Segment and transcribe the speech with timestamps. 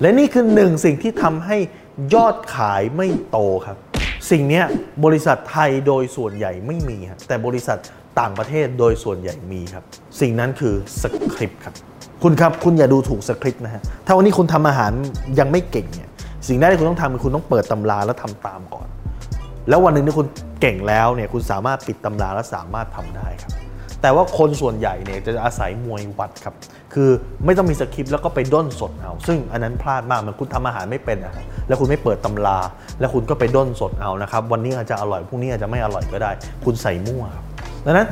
[0.00, 1.56] และนี่คือหนึ่งสิ่งที่ทำให้
[2.14, 3.76] ยอดขายไม่โตครับ
[4.30, 4.62] สิ่งนี้
[5.04, 7.78] บริษัทไทยโดยส่วนใหญ่ไม่มีครับแต่บริษัท
[8.20, 9.84] ต่างประเทศโดยส่วนใหญ่มีครับ
[10.20, 11.74] สิ่งนั้นคือสคริปต์ครับ
[12.22, 14.92] คุณครับคุณอย่าดูถูกสคริปต์นะฮะถ้าวันนี้คุณทำอาหาร
[15.38, 16.10] ยังไม่เก่งเนี่ย
[16.48, 18.88] สิ่งแรกที่คุณต้องทำคือคุณต้องเปิดตำราแล้วทำตามก่อน
[19.68, 20.26] แล้ววันหนึ่งที่คุณ
[20.60, 23.52] เก่งแล้วเนี่ยคุณสามารถปิดตำราและสามารถทำได้ครับ
[24.04, 26.54] แต่ว่าคนส่วนใหญ่เนี่ยจะอาศัยมวยวัดครับ
[26.94, 27.08] คือ
[27.44, 32.58] ไม่ต้องมีสคริปต์แล้วก็ไปด้นสดเอา ซึ่งอันนั้นพลาดมากมันคุณทำอาหารไม่เป็นอะครับแล้วคุณไม่เปิดตำรา
[33.00, 36.30] แล้วคุณก็ไปด้นสดเอานะครับ วันนี้อาจจะอร่อยพรุ่งนี้อาจจะไม่อร่อยก็ได้
[36.64, 37.44] คุณใส่มั่วครับ
[37.86, 38.08] ดังนั้น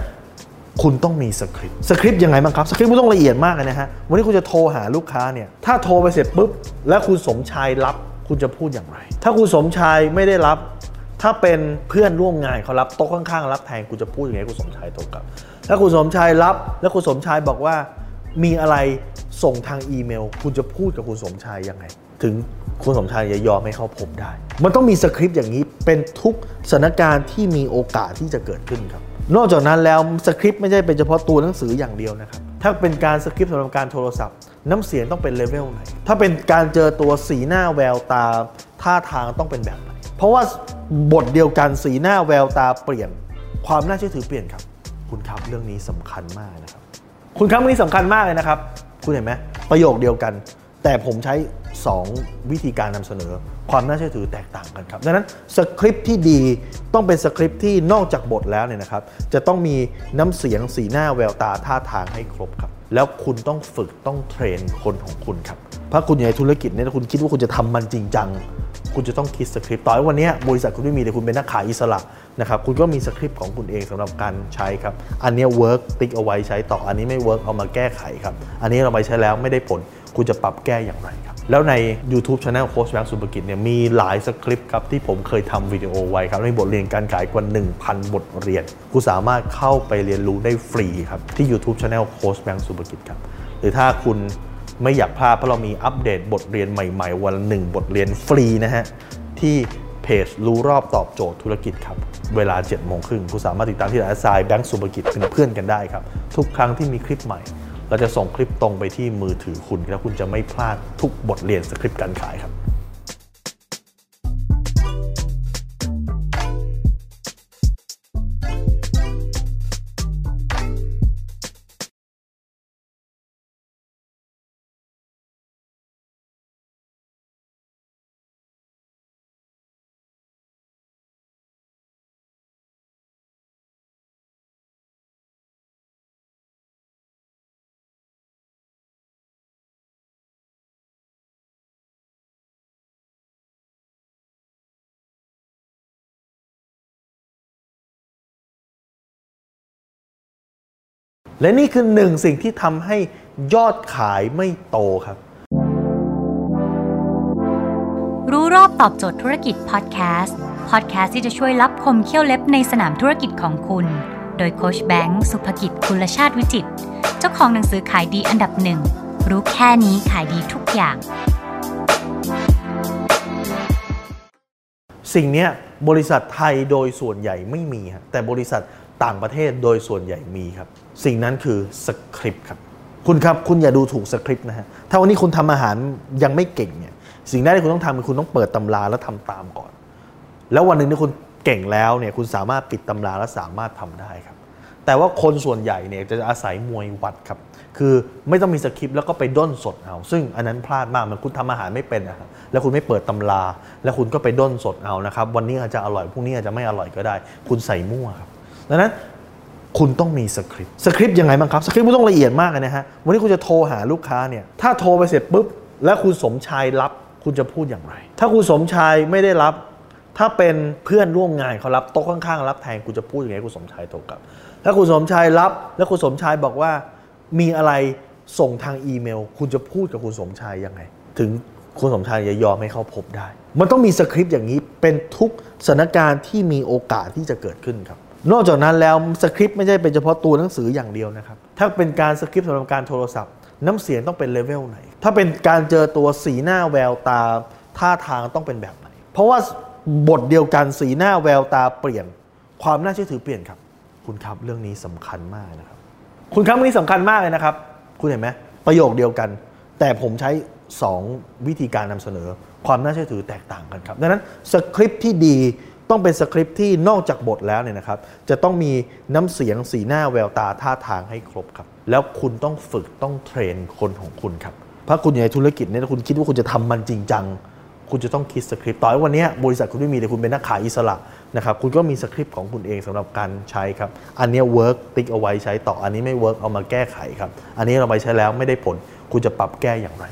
[0.83, 6.51] คุณต้องมีสคริปต์สคริปต์ยังไงบ้างครับสคริปต์คุณต้องละเอียดมากเลยนะฮะวันนี้คุณจะโทรหาลูกค้าเนี่ยถ้าโทรไปเสร็จปุ๊บ
[6.89, 7.97] แล้วคุณสมชายรับ
[8.29, 10.59] คุณจะพูดอย่างไร ถ้าคุณสมชายไม่ได้รับ
[11.23, 15.25] ถ้าเป็นเพื่อนร่วมงานเขารับโต๊ะข้างๆรับแทนคุณจะพูดยังไงให้คุณสมชายโทรกลับ
[15.69, 17.77] ถ้าคุณสมชายรับ แล้วคุณสมชายบอกว่า
[18.45, 18.77] มีอะไร
[19.43, 21.85] ส่งทางอีเมล คุณจะพูดกับคุณสมชายยังไง
[22.23, 22.35] ถึง
[22.83, 24.31] คุณสมชายจะยอมให้เขาพบได้
[24.65, 26.35] มันต้องมีสคริปต์อย่างนี้เป็นทุก
[26.71, 29.03] สถานการณ์ที่มีโอกาสที่จะเกิดขึ้นครับ
[29.37, 34.37] นอกจากนั้นแล้วสคริปต์ไม่ใช่เป็นเฉพาะตัวหนังสืออย่างเดียวนะครับ ถ้าเป็นการสคริปต์สำหรับการโทรศัพท์
[34.71, 38.25] น้ำเสียงต้องเป็นเลเวลไหน ถ้าเป็นการเจอตัวสีหน้าแววตา
[38.83, 40.43] ท่าทางต้องเป็นแบบไหน เพราะว่า
[41.13, 43.11] บทเดียวกันสีหน้าแววตาเปลี่ยน
[43.67, 44.63] ความน่าเชื่อถือเปลี่ยนครับ
[45.11, 46.83] คุณครับเรื่องนี้สำคัญมากนะครับ
[47.39, 48.59] คุณครับเรื่องนี้สำคัญมากเลยนะครับ
[49.05, 49.33] คุณเห็นไหม
[49.71, 50.33] ประโยคเดียวกัน
[50.83, 51.35] แต่ผมใช้
[51.93, 53.33] 2 วิธีการนำเสนอ
[53.71, 55.27] ความน่าเชื่อถือแตกต่างกันครับดังนั้น
[55.57, 56.41] สคริปต์ที่ดี
[56.95, 59.77] ต้องเป็นสคริปต์ที่นอกจากบทแล้วเนี่ยนะครับ จะต้องมี
[60.19, 65.59] น้ำเสียงสีหน้าแววตาท่าทางให้ครบครับ แล้วคุณต้องฝึกต้องเทรนคนของคุณครับ
[65.93, 68.29] ถ้าคุณอยู่ในธุรกิจเนี่ยคุณคิดว่าคุณจะทำมันจริงจัง
[68.95, 72.01] คุณจะต้องคิดสคริปต์ต่อให้วันนี้บริษัทคุณไม่มีแต่คุณเป็นนักขายอิสระ
[72.41, 74.95] นะครับคุณก็มีสคริปต์ของคุณเองสำหรับการใช้ครับ
[75.25, 79.81] อันนี้ work ติ๊กเอาไว้ใช้ต่ออันนี้ไม่ work เอามาแก้ไขครับ อันนี้เราไปใช้แล้วไม่ได้ผล
[80.17, 81.75] คุณจะปรับแก้อย่างไรครับ แล้วใน
[82.13, 87.43] YouTube Channel โค้ชแบงค์สุภกิจเนี่ยมีหลายสคริปต์ครับที่ผมเคยทำวิดีโอไว้ครับในบทเรียนการขายกว่า
[87.79, 88.63] 1,000 บทเรียน
[88.93, 93.19] คุณสามารถเข้าไปเรียนรู้ได้ฟรีครับที่ YouTube Channel โค้ชแบงค์สุภกิจครับ
[93.59, 94.19] หรือถ้าคุณ
[94.83, 98.85] ไม่อยากพลาดเพราะเรามีอัปเดตบทเรียนใหม่ ๆ วันหนึ่งบทเรียนฟรีนะฮะ
[99.41, 99.57] ที่
[100.03, 101.97] เพจรู้รอบตอบโจทย์ธุรกิจครับ
[102.37, 106.03] เวลา7จ็ดโมงครึ่งคุณสามารถติดตามที่ไลน์ไซแบงก์สุภกิจเป็นเพื่อนกันได้ครับ
[106.37, 107.41] ทุกครั้งที่มีคลิปใหม่
[107.89, 112.53] เราจะส่งคลิปตรงไปที่มือถือคุณ แล้วคุณจะไม่พลาดทุกบทเรียนสคริปต์การขายครับ
[151.43, 152.97] และนี่คือหนึ่งสิ่งที่ทำให้
[153.55, 155.17] ยอดขายไม่โตครับ
[158.33, 160.37] รู้รอบตอบโจทย์ธุรกิจพอดแคสต์
[160.71, 163.87] พอดแคสต์ที่จะช่วยรับคมเขี้ยวเล็บในสนามธุรกิจของคุณ
[164.39, 166.67] โดยโคชแบงค์สุภกิจคุณชาติวิจิต
[167.19, 168.81] เจ้าของหนังสือขายดีอันดับหนึ่ง
[169.31, 170.97] รู้แค่นี้ขายดีทุกอย่าง
[175.15, 175.47] สิ่งนี้
[175.89, 178.63] บริษัทไทยโดยส่วนใหญ่ไม่มีครับแต่บริษัท
[179.05, 180.69] ต่างประเทศโดยส่วนใหญ่มีครับ
[181.05, 182.59] สิ่งนั้นคือสคริปต์ครับ
[183.07, 185.77] คุณครับคุณอย่าดูถูกสคริปต์นะฮะถ้าวันนี้คุณทำอาหาร
[186.23, 186.95] ยังไม่เก่งเนี่ย
[187.33, 189.71] สิ่งแรกที่คุณต้องทำคือคุณต้องเปิดตำราแล้วทำตามก่อน
[190.53, 191.11] แล้ววันหนึ่งที่คุณ
[191.45, 194.37] เก่งแล้วเนี่ยคุณสามารถปิดตำราและสามารถทำได้ครับ
[194.87, 197.39] แต่ว่าคนส่วนใหญ่เนี่ยจะอาศัยมวยวัดครับ
[197.79, 197.95] คือ
[198.29, 203.43] ไม่ต้องมีสคริปต์แล้วก็ไปด้นสดเอา ซึ่งอันนั้นพลาดมากมันคุณทำอาหารไม่เป็นนะครับแล้วคุณไม่เปิดตำรา
[203.85, 207.15] แล้วคุณก็ไปด้นสดเอานะครับ วันนี้อาจจะอร่อยพรุ่งนี้อาจจะไม่อร่อยก็ได้
[207.49, 208.29] คุณใส่มั่วครับ
[208.71, 208.93] ดังนั้น
[209.79, 215.47] คุณต้องมีสคริปต์สคริปต์ยังไงบ้างครับสคริปต์คุณต้องละเอียดมากนะฮะวันนี้คุณจะโทรหาลูกค้าเนี่ยถ้าโทรไปเสร็จปุ๊บ
[215.85, 216.93] แล้วคุณสมชายรับ
[217.25, 219.55] คุณจะพูดอย่างไร ถ้าคุณสมชายไม่ได้รับ
[220.19, 220.55] ถ้าเป็น
[220.85, 224.21] เพื่อนร่วมงานเขารับโต๊ะข้างๆรับแทนคุณจะพูดยังไงให้คุณสมชายโทรกลับ
[224.65, 226.73] ถ้าคุณสมชายรับ แล้วคุณสมชายบอกว่า
[227.41, 227.73] มีอะไร
[228.39, 230.81] ส่งทางอีเมล คุณจะพูดกับคุณสมชายยังไง
[231.19, 231.31] ถึง
[231.79, 233.27] คุณสมชายจะยอมให้เขาพบได้
[233.59, 235.31] มันต้องมีสคริปต์อย่างนี้เป็นทุก
[235.67, 237.99] สถานการณ์ที่มีโอกาสที่จะเกิดขึ้นครับ
[238.33, 243.33] นอกจากนั้นแล้วสคริปต์ไม่ใช่เป็นเฉพาะตัวหนังสืออย่างเดียวนะครับ ถ้าเป็นการสคริปต์สำหรับการโทรศัพท์
[243.67, 247.21] น้ำเสียงต้องเป็นเลเวลไหน ถ้าเป็นการเจอตัวสีหน้าแววตา
[247.79, 249.39] ท่าทางต้องเป็นแบบไหน เพราะว่า
[250.09, 252.07] บทเดียวกันสีหน้าแววตาเปลี่ยน
[252.63, 253.59] ความน่าเชื่อถือเปลี่ยนครับ
[254.07, 255.79] คุณครับเรื่องนี้สำคัญมากนะครับ
[256.35, 257.55] คุณครับเรื่องนี้สำคัญมากเลยนะครับ
[258.01, 258.29] คุณเห็นไหม
[258.67, 259.29] ประโยคเดียวกัน
[259.79, 260.31] แต่ผมใช้
[260.89, 262.29] 2 วิธีการนำเสนอ
[262.67, 264.23] ความน่าเชื่อถือแตกต่างกันครับ ดังนั้น
[264.53, 265.37] สคริปต์ที่ดี
[265.91, 268.73] ต้องเป็นสคริปต์ที่นอกจากบทแล้วเนี่ยนะครับ จะต้องมี
[269.15, 274.55] น้ำเสียงสีหน้าแววตาท่าทางให้ครบครับ แล้วคุณต้องฝึกต้องเทรนคนของคุณครับ
[274.89, 277.25] ถ้าคุณอยู่ในธุรกิจเนี่ยคุณคิดว่าคุณจะทำมันจริงจัง
[277.91, 280.97] คุณจะต้องคิดสคริปต์ต่อให้วันนี้บริษัทคุณไม่มีแต่คุณเป็นนักขายอิสระ
[281.37, 283.91] นะครับคุณก็มีสคริปต์ของคุณเองสำหรับการใช้ครับ
[284.21, 288.77] อันนี้ work ติ๊กเอาไว้ใช้ต่ออันนี้ไม่ work เอามาแก้ไขครับ อันนี้เราไปใช้แล้วไม่ได้ผล
[289.13, 290.07] คุณจะปรับแก้อย่างไร